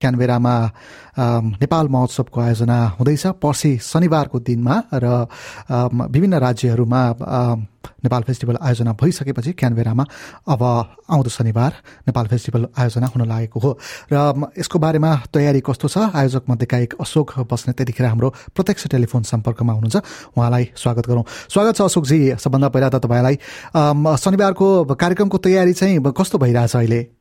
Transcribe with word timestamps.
क्यानबेरामा 0.00 0.54
नेपाल 1.60 1.88
महोत्सवको 1.92 2.40
आयोजना 2.40 2.76
हुँदैछ 2.96 3.24
पर्सि 3.36 3.72
शनिबारको 3.84 4.38
दिनमा 4.40 4.74
र 4.96 5.28
विभिन्न 6.08 6.34
राज्यहरूमा 6.40 7.00
नेपाल 8.04 8.22
फेस्टिभल 8.24 8.56
आयोजना 8.64 8.92
भइसकेपछि 8.96 9.52
क्यानबेरामा 9.60 10.04
अब 10.48 10.62
आउँदो 10.64 11.30
शनिबार 11.30 11.72
नेपाल 12.08 12.26
फेस्टिभल 12.32 12.66
आयोजना 12.80 13.06
हुन 13.12 13.26
लागेको 13.28 13.60
हो। 13.60 13.70
र 14.12 14.48
यसको 14.56 14.78
बारेमा 14.80 15.10
तयारी 15.36 15.60
कस्तो 15.68 15.88
छ? 15.88 16.08
आयोजक 16.16 16.48
मध्येका 16.48 16.78
एक 16.78 16.94
अशोक 16.96 17.44
बस्ने 17.52 17.72
त्यतिखेर 17.76 18.06
हाम्रो 18.06 18.28
प्रत्यक्ष 18.56 18.86
टेलिफोन 18.88 19.22
सम्पर्कमा 19.28 19.72
हुनुहुन्छ। 19.72 19.96
उहाँलाई 20.32 20.64
स्वागत 20.80 21.04
गरौँ। 21.12 21.24
स्वागत 21.52 21.76
छ 21.76 21.80
अशोकजी। 21.92 22.40
सबभन्दा 22.40 22.68
पहिला 22.72 22.88
त 22.88 23.04
तपाईँलाई 23.04 23.36
शनिबारको 24.16 24.66
कार्यक्रमको 24.96 25.38
तयारी 25.44 25.72
चाहिँ 25.76 26.00
कस्तो 26.08 26.38
भइरहेछ 26.40 26.76
अहिले? 26.76 27.19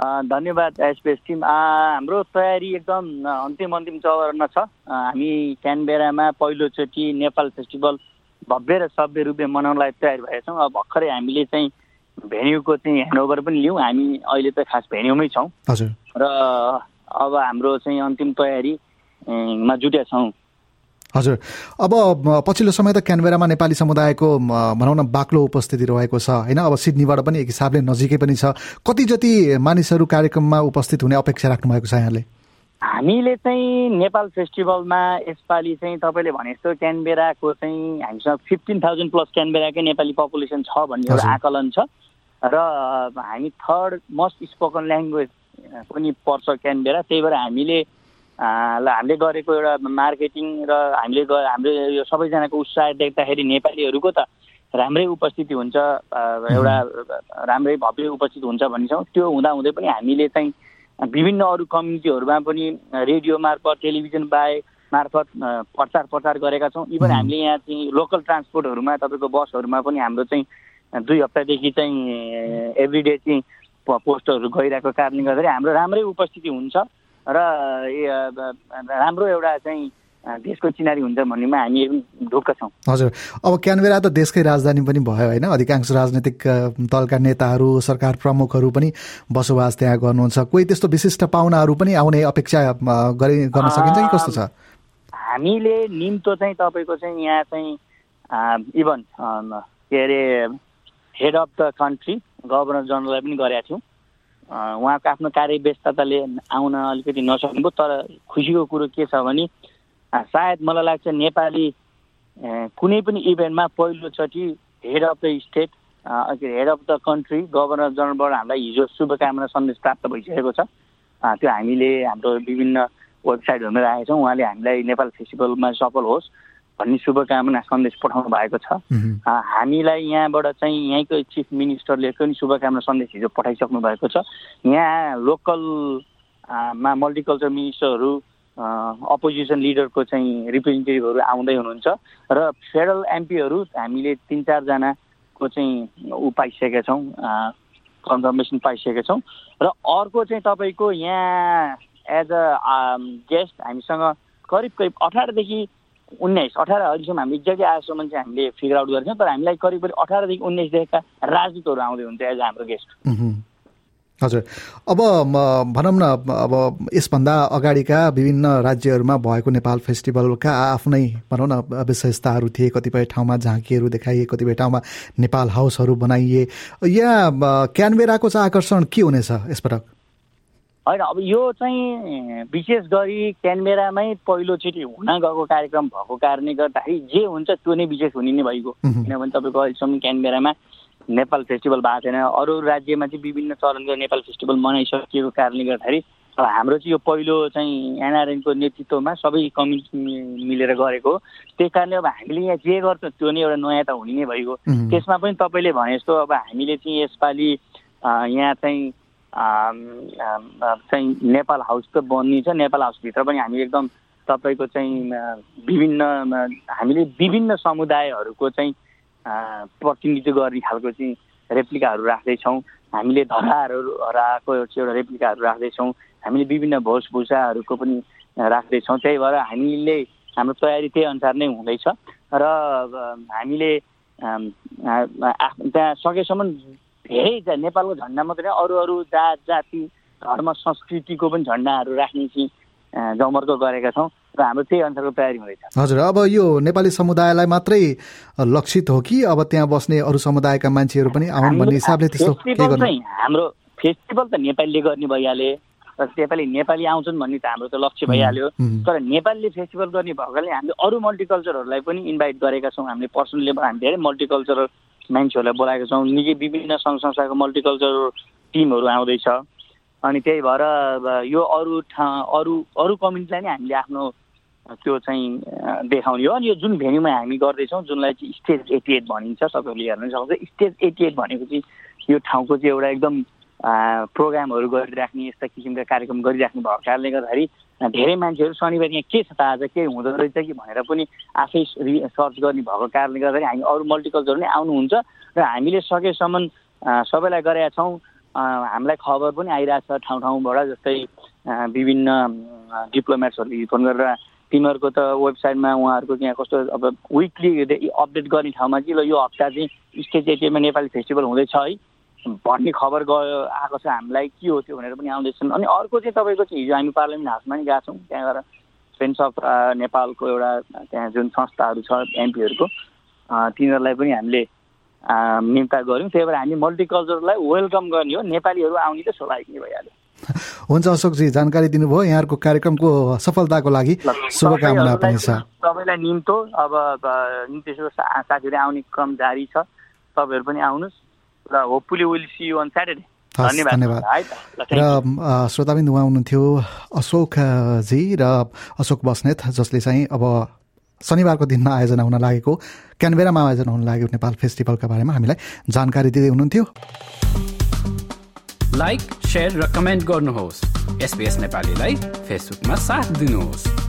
धन्यवाद 0.00 0.80
एसपिएस 0.80 1.18
टिम। 1.26 1.44
हाम्रो 1.44 2.22
तयारी 2.32 2.74
एकदम 2.74 3.04
अन्तिम 3.28 3.76
अन्तिम 3.76 3.98
चरणमा 4.00 4.46
छ। 4.46 4.58
हामी 4.88 5.30
क्यानबेरामा 5.62 6.30
पहिलोचोटि 6.40 7.12
नेपाल 7.20 7.48
फेस्टिभल 7.56 7.98
भव्य 8.48 8.78
र 8.78 8.88
सभ्य 8.88 9.22
रूपले 9.22 9.46
मनाउनलाई 9.46 9.90
तयार 10.00 10.20
भएका 10.20 10.40
छौँ। 10.40 10.56
अब 10.64 10.72
भर्खरै 10.72 11.08
हामीले 11.10 11.44
चाहिँ 11.44 11.68
भेन्यूको 12.16 12.76
चाहिँ 12.76 12.96
ह्यान्डओभर 12.96 13.40
पनि 13.44 13.60
लियौँ। 13.60 13.80
हामी 13.80 14.06
अहिले 14.24 14.50
त 14.56 14.64
खास 14.68 14.88
भेन्यूमै 14.92 15.28
छौँ। 15.28 15.48
र 16.16 16.24
अब 17.20 17.34
हाम्रो 17.36 17.76
चाहिँ 17.84 18.00
अन्तिम 18.00 18.32
तयारीमा 18.40 19.76
जुटेका 19.76 20.04
छौँ। 20.08 20.30
हजुर। 21.16 21.38
अब 21.80 21.92
पछिल्लो 22.46 22.72
समय 22.72 22.92
त 22.92 22.98
क्यानबेरामा 23.02 23.46
नेपाली 23.46 23.74
समुदायको 23.74 24.28
भनौँ 24.78 24.94
न 24.94 25.06
बाक्लो 25.10 25.42
उपस्थिति 25.44 25.84
रहेको 25.84 26.18
छ 26.18 26.30
होइन? 26.46 26.58
अब 26.58 26.76
सिडनीबाट 26.76 27.20
पनि 27.26 27.38
एक 27.40 27.46
हिसाबले 27.50 27.80
नजिकै 27.82 28.16
पनि 28.16 28.34
छ। 28.34 28.54
कति 28.86 29.04
जति 29.10 29.58
मानिसहरू 29.58 30.06
कार्यक्रममा 30.06 30.60
उपस्थित 30.70 31.02
हुने 31.02 31.16
अपेक्षा 31.16 31.48
राख्नु 31.48 31.72
भएको 31.72 31.86
छ 31.86 31.94
यहाँले? 31.94 32.22
हामीले 32.82 33.34
चाहिँ 33.36 33.90
नेपाल 33.98 34.28
फेस्टिभलमा 34.34 35.00
यसपालि 35.28 35.74
चाहिँ 35.82 35.98
तपाईँले 35.98 36.30
भने 36.32 36.52
जस्तो 36.52 36.74
क्यानबेराको 36.80 37.52
चाहिँ 37.52 38.00
हामीसँग 38.00 38.38
फिफ्टिन 38.48 38.80
थाउजन्ड 38.80 39.10
प्लस 39.12 39.28
क्यानबेराकै 39.34 39.82
नेपाली 39.82 40.12
पपुलेसन 40.16 40.62
छ 40.64 40.86
भन्ने 40.88 41.12
एउटा 41.12 41.28
आकलन 41.34 41.70
छ। 41.76 41.78
र 42.42 42.56
हामी 42.56 43.50
थर्ड 43.50 44.00
मोस्ट 44.16 44.44
स्पोकन 44.48 44.84
ल्याङ्ग्वेज 44.88 45.28
पनि 45.92 46.10
पर्छ 46.24 46.46
क्यानबेरा। 46.56 47.00
त्यही 47.04 47.22
भएर 47.22 47.34
हामीले 47.34 47.78
ल 48.40 48.88
हामीले 48.88 49.16
गरेको 49.16 49.54
एउटा 49.54 49.76
मार्केटिङ 49.84 50.46
र 50.64 50.72
हामीले 50.96 51.22
हाम्रो 51.28 51.70
यो 51.92 52.04
सबैजनाको 52.08 52.56
उत्साह 52.56 52.92
देख्दाखेरि 52.96 53.44
नेपालीहरूको 53.44 54.10
त 54.10 54.24
राम्रै 54.74 55.04
उपस्थिति 55.12 55.54
हुन्छ 55.54 55.76
एउटा 55.76 56.74
राम्रै 57.50 57.76
भव्य 57.84 58.08
उपस्थित 58.16 58.44
हुन्छ 58.44 58.62
भन्छौँ 58.74 59.04
त्यो 59.12 59.30
हुँदाहुँदै 59.30 59.70
पनि 59.76 59.88
हामीले 59.88 60.28
चाहिँ 60.28 60.52
विभिन्न 60.98 61.40
अरू 61.44 61.64
कम्युनिटीहरूमा 61.68 62.38
पनि 62.48 62.64
रेडियो 63.10 63.38
मार्फत 63.38 63.76
टेलिभिजन 63.82 64.24
बाहेक 64.32 64.64
मार्फत 64.92 65.26
प्रचार 65.76 66.04
प्रचार 66.12 66.38
गरेका 66.38 66.68
छौँ। 66.68 66.86
इभन 66.96 67.10
हामीले 67.10 67.36
यहाँ 67.36 67.58
चाहिँ 67.58 67.90
लोकल 67.92 68.20
ट्रान्सपोर्टहरूमा 68.20 68.96
तपाईँको 68.96 69.28
बसहरूमा 69.28 69.80
पनि 69.80 69.98
हाम्रो 69.98 70.24
चाहिँ 70.24 70.44
दुई 71.04 71.20
हप्तादेखि 71.20 71.70
चाहिँ 71.76 72.74
एभ्रिडे 72.84 73.16
चाहिँ 73.16 73.42
पोस्टरहरू 73.86 74.48
गइरहेको 74.48 74.90
कारणले 74.92 75.22
गर्दाखेरि 75.22 75.52
हाम्रो 75.52 75.72
राम्रै 75.72 76.02
उपस्थिति 76.14 76.48
हुन्छ। 76.48 76.76
र 77.30 77.38
राम्रो 78.90 79.26
एउटा 79.28 79.56
चाहिँ 79.58 79.90
देशको 80.44 80.70
चिनारी 80.76 81.00
हुन्छ 81.00 81.18
भन्नेमा 81.18 81.58
हामी 81.58 81.80
ढुक्क 82.28 82.50
छौँ। 82.60 82.68
हजुर। 82.88 83.10
अब 83.40 83.56
क्यानबेरा 83.64 83.98
त 83.98 84.06
देशकै 84.12 84.42
राजधानी 84.42 84.80
पनि 84.84 85.00
भयो 85.00 85.26
होइन? 85.32 85.44
अधिकांश 85.48 85.90
राजनैतिक 85.90 86.36
दलका 86.76 87.18
नेताहरू 87.18 87.68
सरकार 87.80 88.20
प्रमुखहरू 88.20 88.70
पनि 88.70 88.92
बसोबास 89.32 89.76
त्यहाँ 89.80 89.98
गर्नुहुन्छ। 89.98 90.38
कोही 90.52 90.64
त्यस्तो 90.68 90.88
विशिष्ट 90.88 91.24
पाहुनाहरू 91.24 91.74
पनि 91.74 91.94
आउने 91.96 92.20
अपेक्षा 92.28 92.58
गरे 93.16 93.36
गर्न 93.48 93.68
सकिन्छ 93.72 93.96
कि 93.96 94.08
कस्तो 94.12 94.32
छ? 94.32 94.52
हामीले 95.12 95.76
निम्तो 95.88 96.34
चाहिँ 96.36 96.54
तपाईँको 96.54 96.96
चाहिँ 97.00 97.24
यहाँ 97.24 97.42
चाहिँ 97.48 97.72
इभन 98.76 99.00
के 99.88 100.04
अरे 100.04 100.20
head 101.16 101.36
of 101.36 101.48
the 101.60 101.72
country 101.80 102.14
governor 102.44 102.84
जनरललाई 102.84 103.20
पनि 103.20 103.36
गरेका 103.36 103.60
थियौँ। 103.68 103.80
उहाँको 104.50 105.08
आफ्नो 105.08 105.28
कार्य 105.30 105.58
व्यस्तताले 105.62 106.18
आउन 106.50 106.74
अलिकति 106.74 107.22
नसक्नुभयो। 107.22 107.70
तर 107.70 107.90
खुसीको 108.28 108.64
कुरो 108.66 108.86
के 108.90 109.06
छ 109.06 109.22
भने 109.22 109.46
सायद 110.12 110.58
मलाई 110.66 110.84
लाग्छ 110.84 111.06
नेपाली 111.06 111.66
कुनै 112.74 113.00
पनि 113.06 113.20
इभेन्टमा 113.30 113.66
पहिलोचोटि 113.78 114.42
head 114.86 115.04
of 115.04 115.16
the 115.24 115.38
state 115.42 115.70
head 116.42 116.68
of 116.68 116.80
the 116.90 116.98
country 117.06 117.40
governor 117.54 117.90
जनरलबाट 117.94 118.32
हामीलाई 118.32 118.60
हिजो 118.60 118.86
शुभकामना 118.98 119.46
सन्देश 119.46 119.76
प्राप्त 119.82 120.06
भइसकेको 120.06 120.52
छ। 120.52 120.66
त्यो 121.22 121.50
हामीले 121.50 121.90
हाम्रो 122.04 122.30
विभिन्न 122.48 122.86
वेबसाइटहरूमा 123.24 123.80
राखेका 123.80 124.04
छौँ। 124.04 124.20
उहाँले 124.20 124.44
हामीलाई 124.44 124.82
नेपाल 124.90 125.08
फेस्टिभलमा 125.16 125.70
सफल 125.78 126.04
होस्। 126.10 126.30
भन्ने 126.80 126.98
शुभकामना 127.04 127.60
सन्देश 127.68 127.94
पठाउनु 128.00 128.28
भएको 128.32 128.58
छ। 128.64 128.80
हामीलाई 129.28 130.00
यहाँबाट 130.08 130.46
चाहिँ 130.56 130.78
यहीँको 130.90 131.22
चिफ 131.28 131.46
मिनिस्टरले 131.52 132.10
पनि 132.16 132.34
शुभकामना 132.40 132.80
सन्देश 132.80 133.08
हिजो 133.14 133.28
पठाइसक्नु 133.36 133.80
भएको 133.84 134.08
छ। 134.08 134.24
यहाँ 134.64 135.20
लोकलमा 135.20 136.94
मल्टिकल्चर 136.96 137.48
मिनिस्टरहरू 137.52 138.12
अपोजिसन 138.56 139.58
लिडरको 139.60 140.04
चाहिँ 140.04 140.50
रिप्रेजेन्टेटिभहरू 140.50 141.20
आउँदै 141.20 141.54
हुनुहुन्छ 141.54 141.86
र 142.32 142.50
फेडरल 142.50 143.04
एमपीहरू 143.12 143.58
हामीले 143.76 144.14
तिन 144.28 144.42
चारजनाको 144.48 145.48
चाहिँ 145.48 146.12
ऊ 146.12 146.30
पाइसकेका 146.36 146.80
छौँ 146.88 147.00
कन्फर्मेसन 148.04 148.58
पाइसकेका 148.64 149.02
छौँ 149.08 149.20
र 149.62 149.66
अर्को 149.66 150.24
चाहिँ 150.24 150.42
तपाईँको 150.44 150.92
यहाँ 150.92 151.76
एज 152.20 152.32
अ 152.32 152.76
गेस्ट 153.32 153.54
हामीसँग 153.64 154.02
करिब 154.50 154.72
करिब 154.78 154.92
अठारदेखि 155.02 155.60
उन्नाइस 156.20 156.52
अठार 156.58 156.80
अहिलेसम्म 156.80 157.18
हामी 157.18 157.36
एक्ज्याक्टली 157.36 157.66
आजसम्म 157.66 158.08
चाहिँ 158.08 158.24
हामीले 158.24 158.50
फिगर 158.60 158.76
आउट 158.76 158.88
गरेको 158.88 159.04
छौँ 159.06 159.18
तर 159.18 159.28
हामीलाई 159.28 159.56
करिब 159.62 159.80
करिब 159.82 159.94
अठारदेखि 159.98 160.44
उन्नाइसदेखिका 160.44 160.98
राजदूतहरू 161.28 161.80
आउँदै 161.80 162.04
हुन्छ 162.04 162.22
एज 162.22 162.40
हाम्रो 162.40 162.64
गेस्ट 162.66 162.88
हजुर। 164.20 164.42
अब 164.88 165.00
भनौँ 165.74 165.92
न 165.92 166.02
अब 166.28 166.88
यसभन्दा 166.94 167.34
अगाडिका 167.56 168.08
विभिन्न 168.08 168.46
राज्यहरूमा 168.62 169.16
भएको 169.16 169.50
नेपाल 169.50 169.78
फेस्टिभलका 169.86 170.52
आफ्नै 170.64 171.04
भनौँ 171.30 171.46
न 171.48 171.84
विशेषताहरू 171.88 172.48
थिए 172.58 172.68
कतिपय 172.68 173.04
ठाउँमा 173.10 173.36
झाँकीहरू 173.38 173.88
देखाइए 173.88 174.24
कतिपय 174.30 174.54
ठाउँमा 174.54 174.80
नेपाल 175.18 175.48
हाउसहरू 175.50 175.94
बनाइए। 175.96 176.46
यहाँ 176.84 177.66
क्यानबेराको 177.72 178.28
चाहिँ 178.28 178.46
आकर्षण 178.46 178.84
के 178.92 179.02
हुनेछ 179.02 179.30
यसपटक? 179.30 179.82
होइन 180.86 181.00
अब 181.00 181.18
यो 181.20 181.40
चाहिँ 181.52 182.42
विशेष 182.52 182.84
गरी 182.92 183.32
क्यानबेरामै 183.32 184.14
पहिलोचोटि 184.26 184.82
हुन 184.82 185.08
गएको 185.20 185.44
कार्यक्रम 185.44 185.86
भएको 185.86 186.16
कारणले 186.16 186.54
गर्दाखेरि 186.54 186.98
जे 187.12 187.24
हुन्छ 187.24 187.50
त्यो 187.50 187.74
नै 187.74 187.84
विशेष 187.86 188.12
हुने 188.16 188.32
नै 188.32 188.42
भइगयो। 188.42 188.72
किनभने 188.84 189.30
तपाईँको 189.30 189.58
अहिलेसम्म 189.60 189.98
क्यानबेरामा 189.98 190.52
नेपाल 191.08 191.42
फेस्टिभल 191.44 191.80
भएको 191.80 192.00
छैन। 192.00 192.16
अरू 192.16 192.60
राज्यमा 192.64 193.06
चाहिँ 193.06 193.22
विभिन्न 193.22 193.54
चरणको 193.60 193.94
नेपाल 193.94 194.20
फेस्टिभल 194.26 194.56
मनाइसकिएको 194.56 195.30
कारणले 195.36 195.64
गर्दाखेरि 195.64 196.00
अब 196.38 196.44
हाम्रो 196.46 196.78
चाहिँ 196.78 196.92
यो 196.92 196.98
पहिलो 197.04 197.36
चाहिँ 197.52 198.00
एनआरएनको 198.00 198.52
नेतृत्वमा 198.54 199.14
सबै 199.20 199.48
कम्युनिटी 199.52 200.44
मिलेर 200.48 200.72
गरेको 200.80 201.12
त्यही 201.58 201.68
कारणले 201.68 201.96
अब 201.96 202.06
हामीले 202.06 202.40
यहाँ 202.40 202.56
जे 202.64 202.80
गर्छौँ 202.80 203.10
त्यो 203.10 203.30
नै 203.30 203.40
एउटा 203.40 203.56
नयाँ 203.60 203.84
त 203.84 203.90
हुने 204.00 204.12
नै 204.16 204.24
भइगयो। 204.24 204.54
त्यसमा 204.88 205.16
पनि 205.20 205.34
तपाईँले 205.36 205.72
भने 205.76 205.96
जस्तो 205.98 206.14
अब 206.24 206.32
हामीले 206.32 206.76
चाहिँ 206.76 207.02
यसपालि 207.02 207.50
यहाँ 208.32 208.54
चाहिँ 208.62 208.90
चाहिँ 209.34 211.16
नेपाल 211.22 211.60
हाउस 211.68 211.84
त 211.94 211.98
बनिन्छ 212.02 212.48
नेपाल 212.48 212.82
हाउसभित्र 212.82 213.22
पनि 213.22 213.38
हामी 213.38 213.62
एकदम 213.62 213.88
तपाईँको 214.28 214.66
चाहिँ 214.66 215.10
विभिन्न 215.66 216.02
हामीले 216.70 217.02
विभिन्न 217.20 217.56
समुदायहरूको 217.56 218.50
चाहिँ 218.50 218.72
प्रतिनिधित्व 219.80 220.40
गर्ने 220.40 220.60
खालको 220.60 220.90
चाहिँ 220.90 221.14
रेप्लिकाहरू 221.50 222.04
राख्दैछौँ। 222.04 222.58
हामीले 222.94 223.24
धराहरू 223.24 223.78
हराएको 224.02 224.54
एउटा 224.54 224.92
रेप्लिकाहरू 224.92 225.42
राख्दैछौँ। 225.42 225.90
हामीले 226.24 226.44
विभिन्न 226.44 226.76
वेशभूषाहरूको 226.82 227.74
पनि 227.76 227.96
राख्दैछौँ। 228.36 228.98
त्यही 228.98 229.18
भएर 229.18 229.34
हामीले 229.34 229.96
हाम्रो 230.36 230.54
तयारी 230.58 230.88
त्यही 230.88 231.06
अनुसार 231.06 231.34
नै 231.34 231.46
हुँदैछ। 231.46 231.86
र 232.34 232.44
हामीले 233.30 233.70
त्यहाँ 234.18 235.94
सकेसम्म 235.94 236.42
धेरै 237.10 237.56
नेपालको 237.66 237.94
झन्डा 237.94 238.22
मात्रै 238.22 238.50
अरू 238.62 238.74
अरू 238.82 239.02
जात 239.10 239.38
जाति 239.48 239.82
धर्म 240.22 240.52
संस्कृतिको 240.62 241.28
पनि 241.28 241.44
झन्डाहरू 241.44 241.94
राख्ने 241.96 242.26
चाहिँ 242.28 242.48
जमर्को 243.18 243.56
गरेका 243.56 243.90
छौँ 243.96 244.08
र 244.38 244.42
हाम्रो 244.42 244.62
त्यही 244.62 244.82
अनुसारको 244.82 245.10
तयारी 245.18 245.38
हुँदैछ। 245.38 245.78
हजुर 245.78 245.98
अब 245.98 246.18
यो 246.30 246.44
नेपाली 246.66 246.90
समुदायलाई 246.90 247.46
मात्रै 247.54 247.82
लक्षित 248.54 248.90
हो 248.90 249.00
कि 249.06 249.22
अब 249.32 249.42
त्यहाँ 249.50 249.68
बस्ने 249.68 249.98
अरू 250.06 250.18
समुदायका 250.18 250.70
मान्छेहरू 250.70 251.10
पनि 251.10 251.28
आउन् 251.28 251.58
भन्ने 251.58 251.74
हिसाबले 251.74 252.08
त्यस्तो 252.14 252.32
हाम्रो 252.34 253.44
फेस्टिभल 253.82 254.26
त 254.28 254.40
नेपालीले 254.46 254.80
गर्ने 254.86 255.06
भइहाले 255.06 255.50
र 256.00 256.06
नेपाली 256.18 256.46
नेपाली 256.46 256.84
आउँछन् 256.92 257.18
भन्ने 257.18 257.38
त 257.38 257.46
हाम्रो 257.46 257.68
त 257.68 257.80
लक्ष्य 257.84 258.06
भइहाल्यो। 258.06 258.48
तर 258.86 259.00
नेपालीले 259.00 259.48
फेस्टिभल 259.56 259.88
गर्ने 259.96 260.12
भएकोले 260.20 260.50
हामीले 260.50 260.74
अरू 260.86 261.00
मल्टिकल्चरहरूलाई 261.00 261.80
पनि 261.88 262.00
इन्भाइट 262.10 262.36
गरेका 262.44 262.68
छौँ। 262.70 262.86
हामीले 262.86 263.08
पर्सनल 263.14 263.48
हामी 263.58 263.78
धेरै 263.80 263.96
मल्टिकल्चरल 263.98 264.66
मान्छेहरूलाई 265.10 265.58
बोलाएको 265.58 265.86
छौँ। 265.90 266.04
निकै 266.06 266.34
विभिन्न 266.44 266.76
सङ्घ 266.84 266.98
संस्थाको 267.00 267.34
मल्टिकल्चरल 267.34 268.10
टिमहरू 268.54 268.86
आउँदैछ। 268.86 269.26
अनि 270.02 270.20
त्यही 270.24 270.40
भएर 270.40 270.62
यो 271.28 271.40
अरू 271.58 271.80
ठाउँ 271.92 272.24
अरू 272.38 272.54
अरू 272.78 272.94
कम्युनिटीलाई 272.96 273.40
नै 273.40 273.50
हामीले 273.50 273.74
आफ्नो 273.74 274.02
त्यो 274.70 274.98
चाहिँ 275.02 275.26
देखाउने 275.90 276.24
हो। 276.24 276.34
अनि 276.34 276.48
यो 276.48 276.54
जुन 276.62 276.76
भेन्यूमा 276.78 277.10
हामी 277.10 277.36
गर्दैछौँ 277.36 277.82
जुनलाई 277.90 278.12
चाहिँ 278.12 278.32
स्टेज 278.32 278.72
एटी 278.72 278.96
एट 278.96 279.04
भनिन्छ 279.10 279.42
सबैहरूले 279.44 279.88
हेर्न 279.90 280.08
सक्छ 280.08 280.46
स्टेज 280.48 280.72
एटी 280.88 281.04
एट 281.06 281.14
भनेको 281.16 281.44
चाहिँ 281.44 281.62
यो 282.10 282.18
ठाउँको 282.18 282.56
चाहिँ 282.56 282.70
एउटा 282.70 282.88
एकदम 282.88 283.14
प्रोग्रामहरू 284.16 284.68
गरिराख्ने 284.68 285.26
यस्ता 285.28 285.46
किसिमका 285.46 285.82
कार्यक्रम 285.92 286.20
गरिराख्ने 286.22 286.62
भएको 286.62 286.82
कारणले 286.86 287.10
गर्दाखेरि 287.10 287.44
धेरै 287.80 288.14
मान्छेहरू 288.16 288.54
शनिबार 288.54 288.90
यहाँ 288.92 289.08
के 289.08 289.22
छ 289.22 289.32
त 289.32 289.40
आज? 289.40 289.60
के 289.72 289.84
हुँदो 289.88 290.10
रहेछ 290.16 290.36
कि 290.36 290.52
भनेर 290.52 290.82
पनि 290.84 291.06
आफै 291.32 291.64
सर्च 291.64 292.36
गर्ने 292.44 292.62
भएको 292.62 292.86
कारणले 292.92 293.20
गर्दाखेरि 293.20 293.44
हामी 293.44 293.62
अरू 293.64 293.84
मल्टिकल्चर 293.88 294.36
नै 294.36 294.46
आउनुहुन्छ 294.52 294.94
र 295.36 295.40
हामीले 295.40 295.80
सकेसम्म 295.80 296.36
सबैलाई 297.08 297.40
गरेका 297.40 297.68
छौँ। 297.72 297.92
हामीलाई 298.36 298.96
खबर 299.00 299.30
पनि 299.32 299.50
आइरहेको 299.50 299.96
छ 299.96 300.00
ठाउँ 300.04 300.20
ठाउँबाट 300.20 300.56
जस्तै 300.68 300.96
विभिन्न 301.72 302.08
डिप्लोमेट्सहरूले 302.92 303.64
फोन 303.72 303.84
गरेर 303.88 304.14
तिमीहरूको 304.52 304.88
त 304.90 304.98
वेबसाइटमा 305.16 305.70
उहाँहरूको 305.74 306.14
यहाँ 306.20 306.36
कस्तो 306.36 306.56
अब 306.76 306.84
विकली 307.16 307.88
अपडेट 307.88 308.26
गर्ने 308.28 308.50
ठाउँमा 308.60 308.80
चाहिँ 308.80 308.96
ल 308.98 309.08
यो 309.08 309.16
हप्ता 309.16 309.48
चाहिँ 309.48 310.04
स्टेज 310.04 310.28
एटिएमा 310.28 310.58
नेपाली 310.68 310.88
फेस्टिभल 310.92 311.24
हुँदैछ 311.24 311.56
है। 311.56 311.74
भन्ने 312.26 312.70
खबर 312.70 313.04
गयो 313.04 313.38
आएको 313.44 313.78
छ 313.78 313.86
हामीलाई 313.86 314.28
के 314.28 314.48
हो 314.48 314.60
त्यो 314.60 314.76
भनेर 314.76 314.94
पनि 314.94 315.08
आउँदैछन् 315.08 315.50
अनि 315.50 315.64
अर्को 315.64 316.00
चाहिँ 316.00 316.12
तपाईँको 316.12 316.44
चाहिँ 316.44 316.62
हिजो 316.62 316.74
हामी 316.74 316.90
पार्लियामेन्ट 316.90 317.30
हाउसमा 317.30 317.56
नि 317.56 317.64
गएको 317.64 317.80
छौँ 317.80 317.98
त्यहाँ 318.08 318.32
गएर 318.32 318.40
फ्रेन्ड्स 318.96 319.20
अफ 319.20 319.34
नेपालको 319.76 320.28
एउटा 320.28 320.50
त्यहाँ 320.60 321.10
जुन 321.10 321.28
संस्थाहरू 321.28 321.80
छ 321.80 322.04
एमपीहरूको 322.16 322.66
तिनीहरूलाई 323.30 323.94
पनि 323.94 324.12
हामीले 324.12 324.46
निम्ता 325.00 325.80
गऱ्यौँ। 325.82 326.10
त्यही 326.10 326.26
भएर 326.26 326.34
हामी 326.34 326.54
मल्टिकल्चरलाई 326.54 327.36
वेलकम 327.40 327.84
गर्ने 327.90 328.14
हो। 328.14 328.22
नेपालीहरू 328.22 328.74
आउने 328.74 329.02
त 329.02 329.14
स्वाभाविक 329.16 329.46
नै 329.50 329.60
भइहाल्यो। 329.60 329.92
हुन्छ 330.70 330.86
अशोकजी 330.88 331.28
जानकारी 331.30 331.68
दिनुभयो। 331.68 332.02
यहाँहरूको 332.02 332.36
कार्यक्रमको 332.36 332.90
सफलताको 333.18 333.70
लागि 333.70 333.94
शुभकामना 334.36 334.96
पनि 334.96 335.16
छ। 335.16 335.40
तपाईँलाई 335.64 335.96
निम्तो 335.96 336.36
अब 336.52 336.72
त्यसो 337.64 337.88
साथीहरू 337.88 338.56
आउने 338.56 338.82
क्रम 338.92 339.14
जारी 339.14 339.46
छ। 339.46 339.64
तपाईँहरू 340.16 340.44
पनि 340.44 340.60
आउनुहोस्। 340.60 341.09
र 341.52 341.56
hopefully 341.70 342.04
will 342.04 342.24
see 342.30 342.48
you 342.48 342.56
on 342.58 342.68
Saturday 342.68 343.02
धन्यवाद। 343.36 344.02
र 344.72 344.80
श्रोताबिन्द 345.50 345.88
उहाँ 345.88 346.04
हुनुहुन्थ्यो 346.04 346.42
अशोकजी 346.98 348.02
र 348.20 348.22
अशोक 348.80 349.00
बस्नेत 349.04 349.46
जसले 349.58 349.80
चाहिँ 349.80 350.06
अब 350.10 350.24
शनिबारको 351.00 351.46
दिनमा 351.46 351.70
आयोजना 351.76 352.02
हुन 352.02 352.16
लागेको 352.20 352.52
क्यानबेरामा 353.00 353.40
आयोजना 353.48 353.72
हुन 353.72 353.84
लागेको 353.84 354.08
नेपाल 354.12 354.34
फेस्टिभलका 354.36 354.86
बारेमा 354.88 355.12
हामीलाई 355.12 355.36
जानकारी 355.70 356.10
दिँदै 356.10 356.28
हुनुहुन्थ्यो। 356.28 356.64
लाइक 358.76 359.00
सेयर 359.26 359.50
र 359.56 359.72
कमेन्ट 359.74 360.02
गर्नुहोस्। 360.04 360.58
एसपिएस 361.02 361.38
नेपालीलाई 361.40 361.94
फेसबुकमा 362.28 362.74
साथ 362.76 363.06
दिनुहोस्। 363.18 363.79